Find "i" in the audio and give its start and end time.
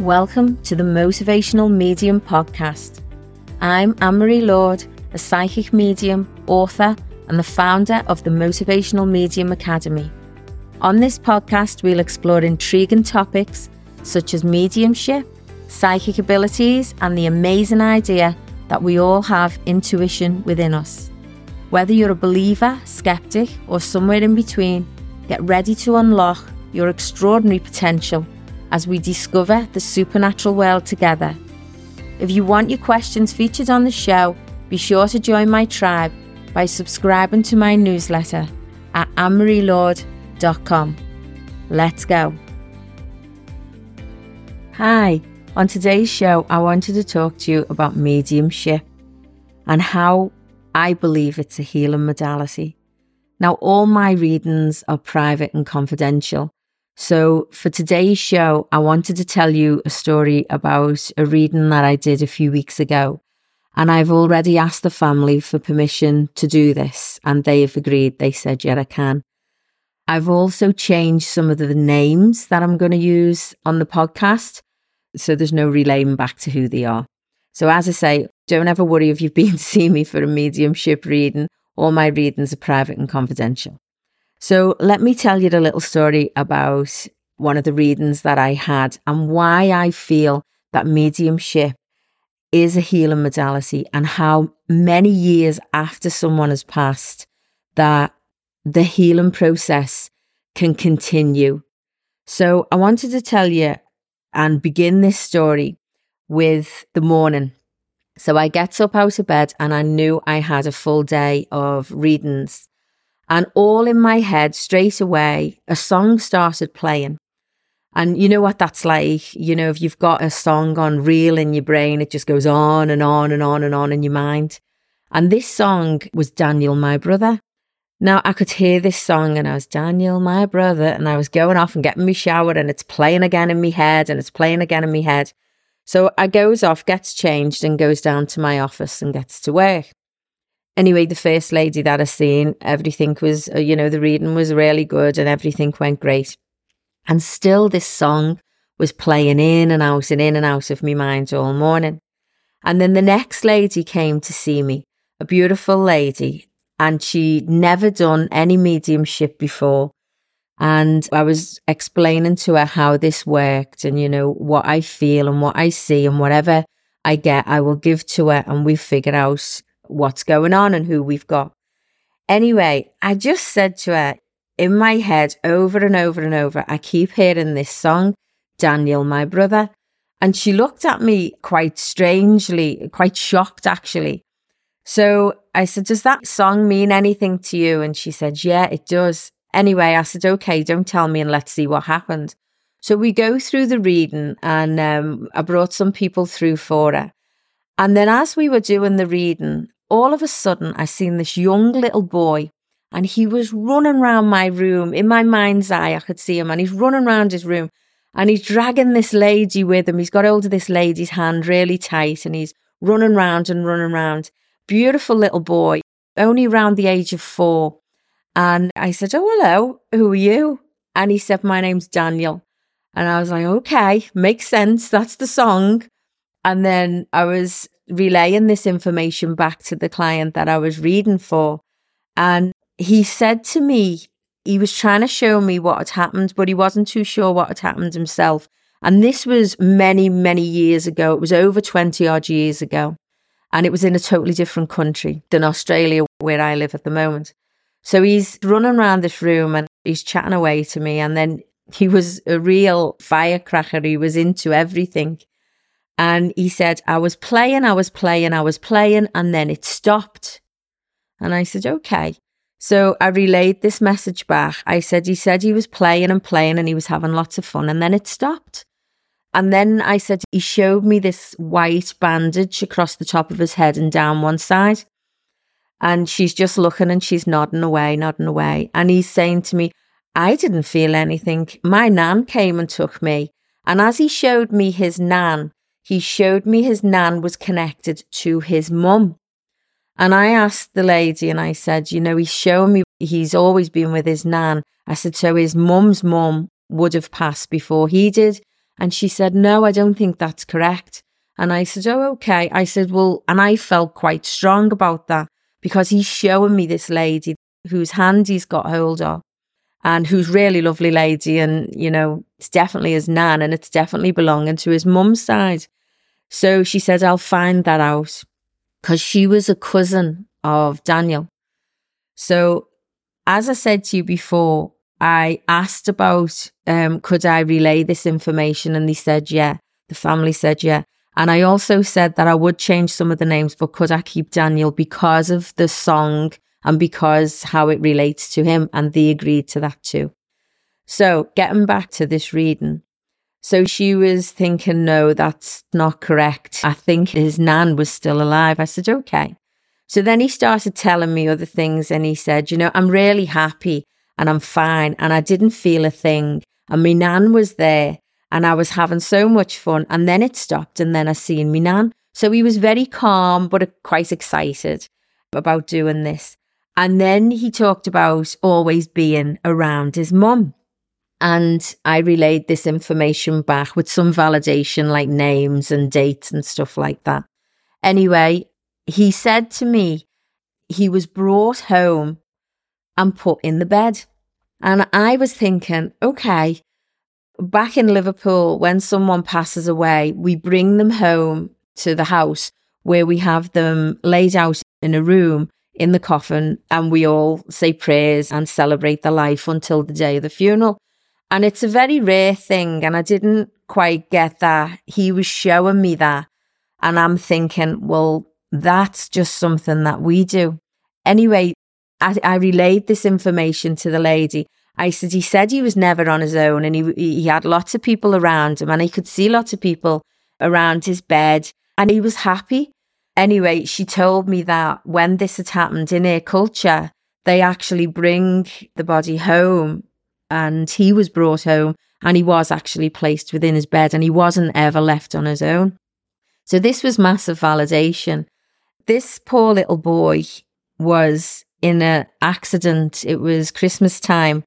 46.50-46.58, 50.74-50.94, 58.70-58.78, 61.84-61.96, 68.78-68.84, 77.88-77.92, 88.36-88.52, 89.70-89.90, 102.70-102.76, 108.36-108.48, 109.72-109.80, 110.26-110.40, 128.24-128.32, 129.46-129.54, 131.08-131.16, 136.18-136.26, 142.00-142.04, 161.12-161.22, 164.66-164.80, 165.56-165.68, 167.04-167.16, 167.46-167.60, 173.02-173.14, 176.68-176.78, 185.54-185.64, 189.94-190.02, 195.34-195.42, 200.76-200.84, 205.94-206.00, 218.76-218.92, 223.08-223.20, 227.12-227.24, 230.48-230.58, 246.40-246.54, 256.86-256.98, 257.64-257.72, 258.32-258.40, 261.34-261.44, 263.00-263.08, 264.66-264.80, 269.82-269.98, 280.14-280.36, 290.14-290.26, 291.40-291.52, 294.86-294.94, 299.64-299.72, 301.52-301.64, 302.50-302.64, 303.40-303.56, 323.48-323.52, 325.00-325.42, 327.24-327.38, 331.30-331.42, 332.26-332.34, 333.92-334.02, 346.64-346.72, 348.58-348.64, 355.12-355.20, 358.46-358.54, 361.06-361.12, 371.86-372.00, 384.92-385.16, 402.96-403.02, 412.00-412.16, 412.22-412.34, 414.76-414.90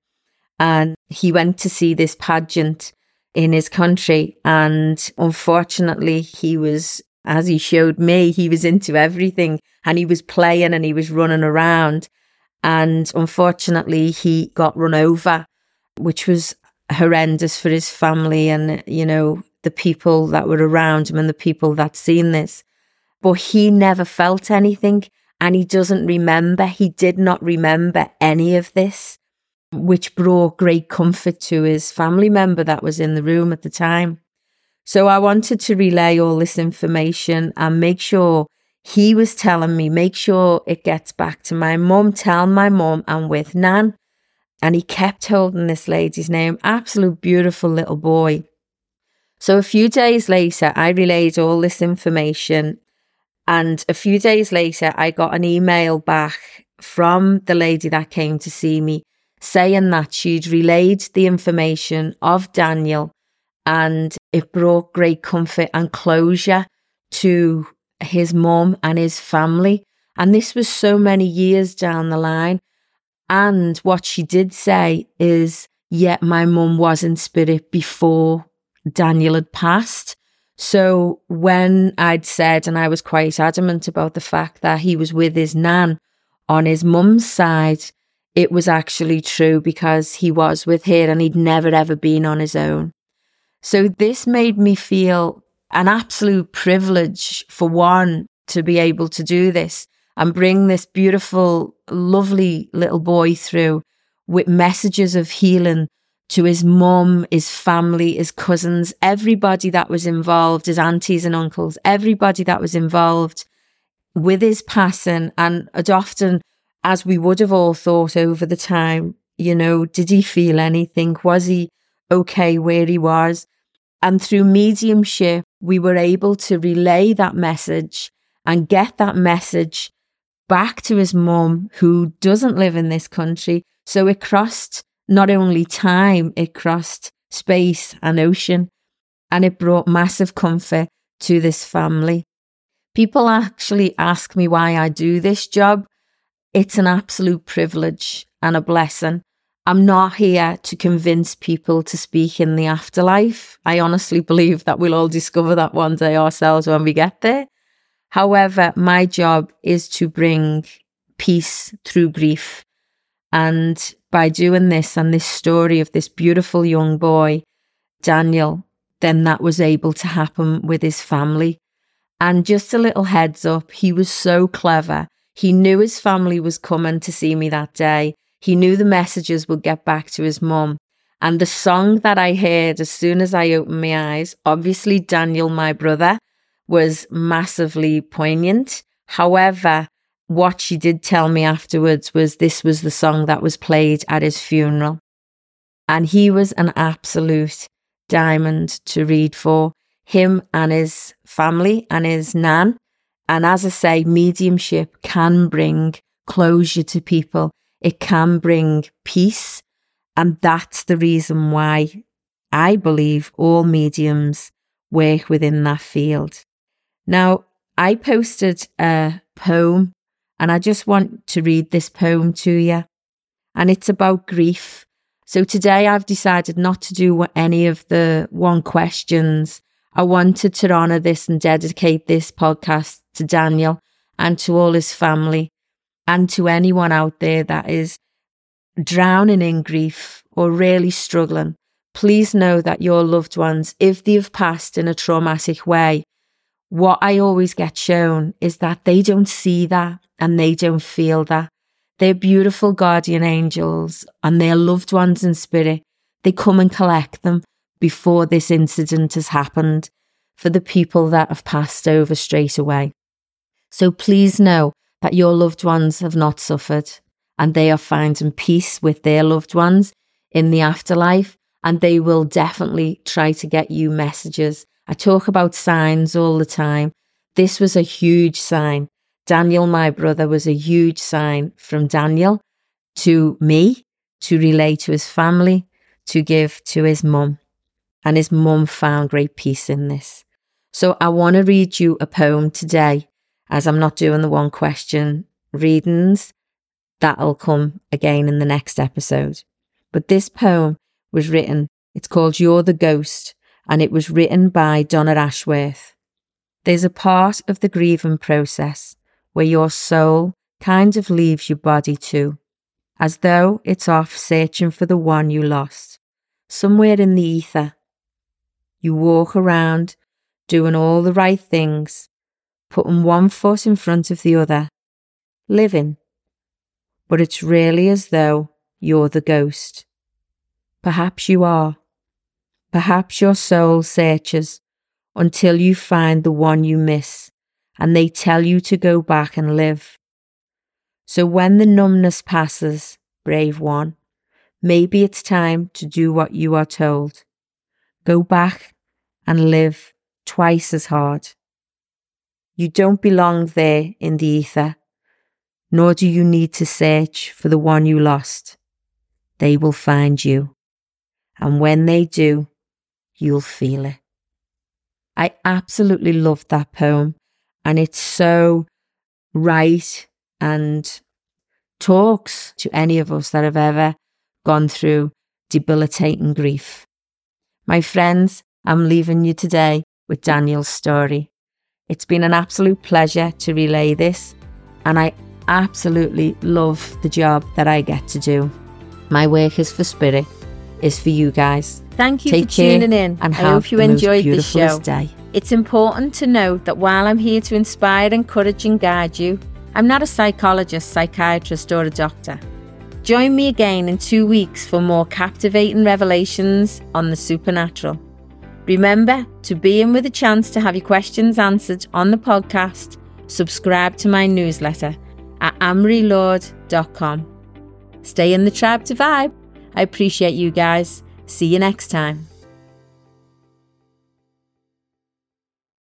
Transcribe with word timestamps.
and 0.59 0.95
he 1.09 1.31
went 1.31 1.57
to 1.59 1.69
see 1.69 1.94
this 1.94 2.15
pageant 2.19 2.94
in 3.33 3.53
his 3.53 3.69
country. 3.69 4.38
And 4.45 5.12
unfortunately, 5.18 6.21
he 6.21 6.57
was, 6.57 7.01
as 7.25 7.47
he 7.47 7.57
showed 7.57 8.00
me, 8.00 8.31
he 8.31 8.50
was 8.50 8.65
into 8.65 8.95
everything 8.95 9.59
and 9.85 9.97
he 9.97 10.06
was 10.06 10.21
playing 10.21 10.73
and 10.73 10.85
he 10.85 10.94
was 10.94 11.12
running 11.12 11.44
around. 11.44 12.09
And 12.63 13.12
unfortunately, 13.15 14.12
he 14.12 14.51
got 14.56 14.77
run 14.77 14.94
over, 14.94 15.45
which 15.97 16.27
was 16.27 16.55
horrendous 16.91 17.59
for 17.59 17.69
his 17.69 17.89
family 17.89 18.49
and, 18.49 18.83
you 18.88 19.05
know, 19.05 19.44
the 19.63 19.71
people 19.71 20.27
that 20.27 20.47
were 20.47 20.67
around 20.67 21.09
him 21.09 21.17
and 21.17 21.27
the 21.27 21.33
people 21.33 21.75
that 21.75 21.95
seen 21.95 22.31
this 22.31 22.63
but 23.21 23.33
he 23.33 23.71
never 23.71 24.05
felt 24.05 24.51
anything 24.51 25.03
and 25.39 25.55
he 25.55 25.63
doesn't 25.63 26.05
remember. 26.05 26.65
He 26.65 26.89
did 26.89 27.17
not 27.17 27.41
remember 27.44 28.09
any 28.19 28.55
of 28.55 28.73
this, 28.73 29.17
which 29.71 30.15
brought 30.15 30.57
great 30.57 30.89
comfort 30.89 31.39
to 31.41 31.63
his 31.63 31.91
family 31.91 32.29
member 32.29 32.63
that 32.63 32.83
was 32.83 32.99
in 32.99 33.15
the 33.15 33.23
room 33.23 33.53
at 33.53 33.61
the 33.61 33.69
time. 33.69 34.19
So 34.85 35.07
I 35.07 35.19
wanted 35.19 35.59
to 35.61 35.75
relay 35.75 36.19
all 36.19 36.38
this 36.38 36.57
information 36.57 37.51
and 37.57 37.79
make 37.79 37.99
sure 37.99 38.47
he 38.83 39.13
was 39.13 39.35
telling 39.35 39.75
me, 39.75 39.89
make 39.89 40.15
sure 40.15 40.61
it 40.65 40.85
gets 40.85 41.11
back 41.11 41.44
to 41.44 41.55
my 41.55 41.75
mum, 41.75 42.13
tell 42.13 42.47
my 42.47 42.69
mum 42.69 43.03
I'm 43.07 43.27
with 43.27 43.53
Nan. 43.53 43.95
And 44.62 44.74
he 44.75 44.81
kept 44.81 45.27
holding 45.27 45.68
this 45.68 45.88
lady's 45.88 46.30
name, 46.30 46.57
absolute 46.63 47.21
beautiful 47.21 47.69
little 47.69 47.95
boy. 47.95 48.44
So 49.39 49.57
a 49.57 49.63
few 49.63 49.88
days 49.88 50.30
later, 50.30 50.74
I 50.75 50.89
relayed 50.89 51.38
all 51.38 51.62
this 51.62 51.81
information 51.81 52.80
and 53.48 53.83
a 53.88 53.94
few 53.94 54.19
days 54.19 54.51
later, 54.51 54.94
I 54.95 55.12
got 55.12 55.33
an 55.33 55.45
email 55.45 56.00
back 56.00 56.65
from 56.81 57.39
the 57.45 57.56
lady 57.56 57.88
that 57.89 58.09
came 58.09 58.38
to 58.39 58.51
see 58.51 58.81
me 58.81 59.04
saying 59.39 59.90
that 59.92 60.14
she'd 60.14 60.47
relayed 60.47 61.02
the 61.14 61.28
information 61.28 62.16
of 62.21 62.52
Daniel 62.52 63.11
and 63.66 64.16
it 64.33 64.52
brought 64.52 64.94
great 64.94 65.21
comfort 65.21 65.69
and 65.73 65.92
closure 65.92 66.66
to 67.11 67.68
his 68.02 68.33
mum 68.33 68.76
and 68.83 68.97
his 68.97 69.19
family. 69.19 69.83
And 70.18 70.33
this 70.33 70.54
was 70.54 70.68
so 70.68 70.97
many 70.97 71.26
years 71.26 71.76
down 71.76 72.09
the 72.09 72.18
line. 72.18 72.59
And 73.29 73.77
what 73.79 74.05
she 74.05 74.23
did 74.23 74.53
say 74.53 75.07
is, 75.19 75.67
yet 75.89 76.21
my 76.21 76.45
mum 76.45 76.77
was 76.77 77.03
in 77.03 77.15
spirit 77.15 77.71
before 77.71 78.45
Daniel 78.91 79.35
had 79.35 79.51
passed. 79.51 80.15
So 80.57 81.21
when 81.27 81.93
I'd 81.97 82.25
said, 82.25 82.67
and 82.67 82.77
I 82.77 82.87
was 82.87 83.01
quite 83.01 83.39
adamant 83.39 83.87
about 83.87 84.13
the 84.13 84.21
fact 84.21 84.61
that 84.61 84.79
he 84.79 84.95
was 84.95 85.13
with 85.13 85.35
his 85.35 85.55
nan 85.55 85.99
on 86.49 86.65
his 86.65 86.83
mum's 86.83 87.29
side, 87.29 87.83
it 88.33 88.51
was 88.51 88.67
actually 88.67 89.21
true 89.21 89.59
because 89.59 90.15
he 90.15 90.31
was 90.31 90.65
with 90.65 90.85
her 90.85 91.09
and 91.09 91.21
he'd 91.21 91.35
never 91.35 91.69
ever 91.69 91.95
been 91.95 92.25
on 92.25 92.39
his 92.39 92.55
own. 92.55 92.91
So 93.61 93.87
this 93.87 94.25
made 94.25 94.57
me 94.57 94.75
feel 94.75 95.43
an 95.71 95.87
absolute 95.87 96.53
privilege 96.53 97.45
for 97.49 97.67
one 97.67 98.27
to 98.47 98.63
be 98.63 98.79
able 98.79 99.09
to 99.09 99.23
do 99.23 99.51
this 99.51 99.87
and 100.18 100.33
bring 100.33 100.68
this 100.68 100.86
beautiful, 100.86 101.76
lovely 101.90 102.69
little 102.74 103.00
boy 103.00 103.36
through 103.36 103.83
with 104.26 104.47
messages 104.47 105.16
of 105.16 105.30
healing 105.30 105.88
to 106.30 106.44
his 106.44 106.64
mum, 106.64 107.26
his 107.31 107.50
family, 107.50 108.18
his 108.18 108.31
cousins, 108.31 108.94
everybody 109.02 109.69
that 109.69 109.90
was 109.90 110.06
involved, 110.06 110.66
his 110.66 110.80
aunties 110.80 111.24
and 111.24 111.36
uncles, 111.36 111.78
everybody 111.86 112.44
that 112.44 112.59
was 112.59 112.76
involved 112.76 113.45
with 114.14 114.42
his 114.42 114.62
passing. 114.64 115.31
And 115.38 115.69
as 115.74 115.90
often 115.90 116.42
as 116.83 117.06
we 117.06 117.18
would 117.18 117.40
have 117.40 117.54
all 117.54 117.76
thought 117.76 118.18
over 118.18 118.45
the 118.45 118.57
time, 118.57 119.16
you 119.38 119.56
know, 119.56 119.86
did 119.86 120.09
he 120.09 120.21
feel 120.21 120.59
anything? 120.59 121.16
Was 121.24 121.45
he 121.45 121.69
okay 122.12 122.57
where 122.57 122.88
he 122.88 122.97
was? 122.97 123.45
And 124.02 124.21
through 124.21 124.44
mediumship, 124.45 125.45
we 125.62 125.80
were 125.80 125.95
able 125.95 126.36
to 126.36 126.59
relay 126.59 127.14
that 127.14 127.36
message 127.36 128.12
and 128.45 128.68
get 128.68 128.97
that 128.97 129.16
message 129.16 129.92
back 130.47 130.81
to 130.83 130.97
his 130.97 131.13
mum, 131.13 131.69
who 131.75 132.13
doesn't 132.19 132.57
live 132.57 132.75
in 132.75 132.89
this 132.89 133.07
country. 133.07 133.63
So 133.85 134.07
it 134.07 134.21
crossed 134.21 134.83
not 135.07 135.30
only 135.30 135.66
time, 135.66 136.33
it 136.35 136.54
crossed 136.54 137.11
space 137.31 137.95
and 138.01 138.19
ocean, 138.19 138.69
and 139.31 139.45
it 139.45 139.59
brought 139.59 139.87
massive 139.87 140.35
comfort 140.35 140.89
to 141.21 141.39
this 141.39 141.66
family. 141.66 142.23
People 142.95 143.30
actually 143.30 143.95
ask 143.97 144.35
me 144.35 144.47
why 144.47 144.75
I 144.77 144.89
do 144.89 145.19
this 145.19 145.47
job. 145.47 145.85
It's 146.54 146.77
an 146.77 146.87
absolute 146.87 147.45
privilege 147.45 148.25
and 148.42 148.56
a 148.56 148.61
blessing. 148.61 149.21
I'm 149.66 149.85
not 149.85 150.16
here 150.16 150.57
to 150.63 150.75
convince 150.77 151.35
people 151.35 151.83
to 151.83 151.97
speak 151.97 152.39
in 152.39 152.56
the 152.56 152.68
afterlife. 152.68 153.59
I 153.66 153.80
honestly 153.80 154.21
believe 154.21 154.63
that 154.63 154.80
we'll 154.80 154.95
all 154.95 155.09
discover 155.09 155.56
that 155.56 155.73
one 155.73 155.97
day 155.97 156.16
ourselves 156.16 156.68
when 156.68 156.83
we 156.83 156.94
get 156.94 157.21
there. 157.21 157.47
However, 158.09 158.73
my 158.76 159.06
job 159.06 159.52
is 159.64 159.87
to 159.90 160.07
bring 160.07 160.66
peace 161.18 161.73
through 161.83 162.11
grief. 162.11 162.64
And 163.31 163.95
by 164.11 164.30
doing 164.30 164.69
this 164.69 164.97
and 164.97 165.14
this 165.14 165.26
story 165.26 165.80
of 165.80 165.92
this 165.92 166.07
beautiful 166.07 166.66
young 166.66 166.97
boy, 166.97 167.44
Daniel, 168.02 168.64
then 169.02 169.23
that 169.26 169.42
was 169.42 169.59
able 169.59 169.94
to 169.94 170.07
happen 170.07 170.61
with 170.61 170.81
his 170.81 171.02
family. 171.02 171.57
And 172.19 172.45
just 172.45 172.73
a 172.73 172.80
little 172.80 173.06
heads 173.06 173.45
up, 173.45 173.71
he 173.71 173.92
was 173.92 174.09
so 174.09 174.47
clever. 174.47 175.07
He 175.35 175.54
knew 175.54 175.80
his 175.80 175.99
family 175.99 176.40
was 176.40 176.57
coming 176.57 176.99
to 177.02 177.11
see 177.11 177.35
me 177.35 177.49
that 177.49 177.73
day. 177.73 178.16
He 178.40 178.56
knew 178.56 178.76
the 178.76 178.85
messages 178.85 179.47
would 179.47 179.61
get 179.61 179.85
back 179.85 180.09
to 180.11 180.23
his 180.23 180.42
mum. 180.42 180.78
And 181.21 181.40
the 181.40 181.45
song 181.45 181.99
that 181.99 182.18
I 182.18 182.33
heard 182.33 182.80
as 182.80 182.90
soon 182.90 183.21
as 183.21 183.33
I 183.33 183.52
opened 183.52 183.81
my 183.81 184.16
eyes, 184.16 184.35
obviously 184.45 184.99
Daniel, 184.99 185.49
my 185.49 185.73
brother, 185.73 186.18
was 186.68 187.07
massively 187.09 188.02
poignant. 188.02 188.83
However, 189.07 189.88
what 190.28 190.59
she 190.59 190.78
did 190.78 191.02
tell 191.02 191.30
me 191.30 191.44
afterwards 191.44 192.14
was 192.14 192.36
this 192.36 192.64
was 192.64 192.81
the 192.81 192.92
song 192.92 193.26
that 193.28 193.42
was 193.42 193.57
played 193.57 194.04
at 194.09 194.21
his 194.21 194.40
funeral. 194.40 195.00
And 195.88 196.06
he 196.06 196.30
was 196.30 196.52
an 196.54 196.74
absolute 196.76 197.68
diamond 198.09 198.69
to 198.88 199.06
read 199.06 199.36
for 199.36 199.71
him 200.06 200.42
and 200.54 200.71
his 200.71 201.14
family 201.26 201.88
and 201.90 202.06
his 202.06 202.36
nan. 202.36 202.78
And 203.30 203.45
as 203.45 203.66
I 203.66 203.69
say, 203.69 204.04
mediumship 204.04 205.02
can 205.02 205.47
bring 205.47 205.95
closure 206.26 206.83
to 206.83 207.02
people. 207.02 207.52
It 207.81 208.00
can 208.00 208.40
bring 208.40 208.86
peace. 209.06 209.62
And 210.16 210.38
that's 210.42 210.83
the 210.86 210.97
reason 210.97 211.52
why 211.52 212.04
I 212.52 212.76
believe 212.76 213.31
all 213.38 213.64
mediums 213.64 214.52
work 214.92 215.30
within 215.30 215.64
that 215.64 215.81
field. 215.81 216.44
Now, 217.07 217.45
I 217.78 217.95
posted 217.95 218.68
a 218.80 219.21
poem 219.35 219.94
and 220.40 220.52
I 220.52 220.59
just 220.59 220.85
want 220.85 221.26
to 221.28 221.42
read 221.42 221.71
this 221.71 221.90
poem 221.90 222.33
to 222.33 222.52
you. 222.52 222.83
And 223.56 223.71
it's 223.71 223.90
about 223.90 224.28
grief. 224.28 224.85
So 225.26 225.44
today 225.44 225.87
I've 225.87 226.06
decided 226.06 226.57
not 226.57 226.81
to 226.83 226.94
do 226.94 227.26
any 227.35 227.66
of 227.68 227.87
the 227.87 228.28
one 228.30 228.61
questions. 228.61 229.61
I 229.94 230.04
wanted 230.04 230.54
to 230.56 230.71
honour 230.71 230.99
this 230.99 231.28
and 231.28 231.42
dedicate 231.42 232.07
this 232.07 232.31
podcast 232.31 233.02
to 233.16 233.23
Daniel 233.23 233.80
and 234.19 234.37
to 234.40 234.56
all 234.56 234.73
his 234.73 234.94
family 234.94 235.49
and 236.06 236.30
to 236.31 236.47
anyone 236.47 236.92
out 236.92 237.19
there 237.19 237.44
that 237.44 237.69
is 237.69 237.97
drowning 238.81 239.42
in 239.42 239.64
grief 239.64 240.23
or 240.31 240.52
really 240.52 240.92
struggling. 240.92 241.56
Please 241.94 242.35
know 242.35 242.61
that 242.61 242.81
your 242.81 243.04
loved 243.04 243.37
ones, 243.37 243.76
if 243.80 244.04
they've 244.04 244.31
passed 244.31 244.78
in 244.78 244.87
a 244.87 244.94
traumatic 244.94 245.66
way, 245.66 246.04
what 246.69 247.00
I 247.02 247.19
always 247.19 247.54
get 247.54 247.78
shown 247.78 248.33
is 248.42 248.57
that 248.57 248.83
they 248.83 249.02
don't 249.02 249.28
see 249.28 249.66
that 249.68 250.00
and 250.19 250.40
they 250.40 250.56
don't 250.56 250.81
feel 250.81 251.24
that. 251.26 251.50
They're 252.00 252.14
beautiful 252.14 252.74
guardian 252.74 253.24
angels 253.24 254.06
and 254.21 254.40
their 254.40 254.56
loved 254.56 254.92
ones 254.92 255.24
in 255.24 255.33
spirit. 255.33 255.81
They 256.24 256.31
come 256.31 256.59
and 256.59 256.71
collect 256.71 257.24
them 257.24 257.44
before 257.80 258.26
this 258.26 258.52
incident 258.52 259.14
has 259.14 259.30
happened 259.30 259.90
for 260.36 260.50
the 260.50 260.62
people 260.62 261.09
that 261.09 261.30
have 261.30 261.44
passed 261.44 261.88
over 261.88 262.14
straight 262.14 262.57
away. 262.57 262.92
So 263.71 263.92
please 263.92 264.40
know 264.40 264.74
that 265.02 265.14
your 265.14 265.33
loved 265.33 265.64
ones 265.64 266.00
have 266.00 266.16
not 266.16 266.40
suffered 266.40 266.90
and 267.40 267.54
they 267.54 267.71
are 267.71 267.78
finding 267.78 268.31
peace 268.31 268.81
with 268.81 269.04
their 269.04 269.24
loved 269.24 269.56
ones 269.56 269.94
in 270.31 270.52
the 270.52 270.62
afterlife 270.62 271.38
and 271.64 271.81
they 271.81 272.00
will 272.00 272.24
definitely 272.24 273.02
try 273.06 273.31
to 273.31 273.47
get 273.47 273.71
you 273.71 273.90
messages 273.90 274.66
I 274.87 274.94
talk 274.94 275.27
about 275.27 275.53
signs 275.53 276.15
all 276.15 276.37
the 276.37 276.45
time. 276.45 276.94
This 277.35 277.59
was 277.59 277.75
a 277.75 277.81
huge 277.81 278.39
sign. 278.39 278.87
Daniel, 279.25 279.67
my 279.67 279.89
brother, 279.89 280.27
was 280.27 280.47
a 280.47 280.53
huge 280.53 280.97
sign 280.97 281.51
from 281.57 281.87
Daniel 281.87 282.39
to 282.97 283.37
me 283.41 283.83
to 284.21 284.39
relay 284.39 284.75
to 284.77 284.94
his 284.94 285.07
family, 285.07 285.67
to 286.07 286.21
give 286.21 286.63
to 286.63 286.83
his 286.83 287.03
mum. 287.03 287.37
And 288.06 288.15
his 288.15 288.31
mum 288.31 288.65
found 288.65 289.09
great 289.09 289.35
peace 289.35 289.69
in 289.69 289.89
this. 289.89 290.23
So 290.71 290.95
I 291.01 291.09
want 291.09 291.35
to 291.35 291.44
read 291.44 291.79
you 291.79 291.97
a 291.99 292.07
poem 292.07 292.49
today, 292.49 293.09
as 293.49 293.67
I'm 293.67 293.79
not 293.79 293.97
doing 293.97 294.21
the 294.21 294.29
one 294.29 294.49
question 294.49 295.25
readings. 295.51 296.33
That'll 297.01 297.35
come 297.35 297.81
again 297.91 298.29
in 298.29 298.39
the 298.39 298.45
next 298.45 298.79
episode. 298.79 299.44
But 299.91 300.07
this 300.07 300.29
poem 300.29 300.77
was 301.11 301.29
written, 301.29 301.67
it's 301.94 302.07
called 302.07 302.39
You're 302.39 302.63
the 302.63 302.73
Ghost 302.73 303.35
and 303.69 303.81
it 303.81 303.92
was 303.92 304.09
written 304.09 304.50
by 304.50 304.83
Donna 304.83 305.14
Ashworth. 305.16 305.94
There's 306.64 306.83
a 306.83 306.90
part 306.90 307.42
of 307.47 307.59
the 307.59 307.69
grieving 307.69 308.18
process 308.18 308.95
where 309.33 309.45
your 309.45 309.69
soul 309.69 310.33
kind 310.59 310.97
of 310.97 311.09
leaves 311.09 311.50
your 311.50 311.57
body 311.57 311.95
too, 311.95 312.38
as 313.00 313.18
though 313.18 313.62
it's 313.64 313.88
off 313.88 314.18
searching 314.18 314.71
for 314.71 314.86
the 314.86 314.97
one 314.97 315.30
you 315.30 315.42
lost, 315.42 316.00
somewhere 316.50 317.00
in 317.00 317.16
the 317.16 317.24
ether. 317.24 317.74
You 318.80 318.95
walk 318.95 319.36
around 319.36 319.95
doing 320.47 320.76
all 320.76 321.02
the 321.02 321.14
right 321.14 321.40
things, 321.40 322.09
putting 322.69 323.04
one 323.04 323.30
foot 323.30 323.66
in 323.66 323.76
front 323.76 324.12
of 324.12 324.21
the 324.21 324.36
other, 324.36 324.69
living. 325.47 325.97
But 327.07 327.21
it's 327.21 327.44
really 327.44 327.90
as 327.90 328.07
though 328.07 328.50
you're 328.80 329.09
the 329.09 329.21
ghost. 329.21 329.86
Perhaps 330.81 331.30
you 331.30 331.44
are. 331.44 331.78
Perhaps 332.71 333.21
your 333.21 333.36
soul 333.36 333.81
searches 333.83 334.62
until 335.16 335.59
you 335.59 335.74
find 335.74 336.24
the 336.24 336.31
one 336.31 336.64
you 336.64 336.78
miss 336.78 337.31
and 337.80 337.95
they 337.95 338.07
tell 338.07 338.45
you 338.45 338.59
to 338.59 338.78
go 338.78 339.02
back 339.02 339.38
and 339.38 339.56
live. 339.56 339.97
So 341.06 341.26
when 341.26 341.57
the 341.57 341.66
numbness 341.66 342.21
passes, 342.21 342.97
brave 343.24 343.59
one, 343.59 343.95
maybe 344.62 345.04
it's 345.04 345.24
time 345.24 345.69
to 345.76 345.86
do 345.86 346.12
what 346.12 346.33
you 346.33 346.56
are 346.56 346.66
told. 346.66 347.24
Go 348.04 348.24
back 348.24 348.76
and 349.26 349.50
live 349.50 349.94
twice 350.26 350.74
as 350.74 350.88
hard. 350.88 351.30
You 352.56 352.68
don't 352.68 353.02
belong 353.02 353.47
there 353.47 353.94
in 354.00 354.18
the 354.18 354.26
ether, 354.26 354.76
nor 355.71 355.94
do 355.94 356.07
you 356.07 356.24
need 356.24 356.54
to 356.54 356.66
search 356.66 357.31
for 357.31 357.50
the 357.50 357.57
one 357.57 357.86
you 357.86 358.00
lost. 358.00 358.57
They 359.38 359.57
will 359.57 359.71
find 359.71 360.24
you. 360.24 360.56
And 361.40 361.59
when 361.59 361.86
they 361.86 362.06
do, 362.06 362.47
you'll 363.18 363.42
feel 363.42 363.86
it. 363.86 363.97
I 365.16 365.33
absolutely 365.44 366.14
love 366.14 366.47
that 366.50 366.71
poem, 366.71 367.16
and 367.66 367.80
it's 367.80 368.00
so 368.00 368.68
right 369.33 370.07
and 370.40 371.02
talks 371.80 372.54
to 372.57 372.76
any 372.76 373.00
of 373.00 373.12
us 373.12 373.31
that 373.31 373.44
have 373.44 373.57
ever 373.57 373.95
gone 374.45 374.68
through 374.68 375.12
debilitating 375.50 376.33
grief. 376.33 376.86
My 377.66 377.81
friends, 377.81 378.42
I'm 378.66 378.88
leaving 378.88 379.26
you 379.26 379.33
today 379.33 379.83
with 380.07 380.21
Daniel's 380.21 380.68
story. 380.68 381.30
It's 381.90 382.06
been 382.06 382.24
an 382.24 382.33
absolute 382.33 382.81
pleasure 382.81 383.31
to 383.40 383.54
relay 383.54 383.94
this, 383.94 384.36
and 384.86 385.00
I 385.00 385.14
absolutely 385.47 386.36
love 386.42 386.97
the 387.02 387.09
job 387.09 387.45
that 387.56 387.68
I 387.68 387.81
get 387.81 388.07
to 388.09 388.19
do. 388.19 388.52
My 389.09 389.26
work 389.26 389.57
is 389.57 389.71
for 389.71 389.83
spirit, 389.83 390.26
is 390.81 391.00
for 391.00 391.09
you 391.09 391.31
guys. 391.31 391.81
Thank 391.97 392.25
you 392.25 392.31
Take 392.31 392.45
for 392.45 392.51
tuning 392.51 392.94
in. 392.94 393.18
And 393.21 393.33
I 393.33 393.37
hope 393.37 393.71
you 393.71 393.80
enjoyed 393.80 394.23
the 394.23 394.42
show. 394.42 394.80
Day. 394.80 395.09
It's 395.33 395.51
important 395.51 396.13
to 396.16 396.27
note 396.27 396.66
that 396.66 396.77
while 396.77 397.07
I'm 397.07 397.18
here 397.18 397.42
to 397.42 397.56
inspire, 397.56 398.13
encourage, 398.13 398.66
and 398.66 398.80
guide 398.80 399.19
you, 399.19 399.39
I'm 399.75 399.87
not 399.87 400.01
a 400.01 400.07
psychologist, 400.07 400.92
psychiatrist, 400.92 401.71
or 401.71 401.81
a 401.81 401.89
doctor. 401.89 402.39
Join 403.04 403.35
me 403.35 403.47
again 403.47 403.89
in 403.89 403.97
two 403.97 404.25
weeks 404.25 404.68
for 404.68 404.81
more 404.81 405.06
captivating 405.06 405.83
revelations 405.83 406.81
on 406.94 407.09
the 407.09 407.16
supernatural. 407.16 407.99
Remember 408.66 409.25
to 409.44 409.56
be 409.56 409.81
in 409.81 409.94
with 409.94 410.06
a 410.06 410.09
chance 410.09 410.49
to 410.51 410.59
have 410.59 410.75
your 410.75 410.85
questions 410.85 411.39
answered 411.39 411.87
on 411.94 412.11
the 412.11 412.18
podcast. 412.18 412.97
Subscribe 413.27 413.97
to 413.97 414.09
my 414.09 414.27
newsletter 414.27 414.95
at 415.42 415.57
annmarielord.com. 415.59 417.25
Stay 418.04 418.33
in 418.33 418.45
the 418.45 418.51
tribe 418.51 418.83
to 418.85 418.95
vibe. 418.95 419.33
I 419.75 419.81
appreciate 419.81 420.33
you 420.33 420.51
guys. 420.51 421.04
See 421.27 421.45
you 421.47 421.59
next 421.59 421.89
time. 421.89 422.26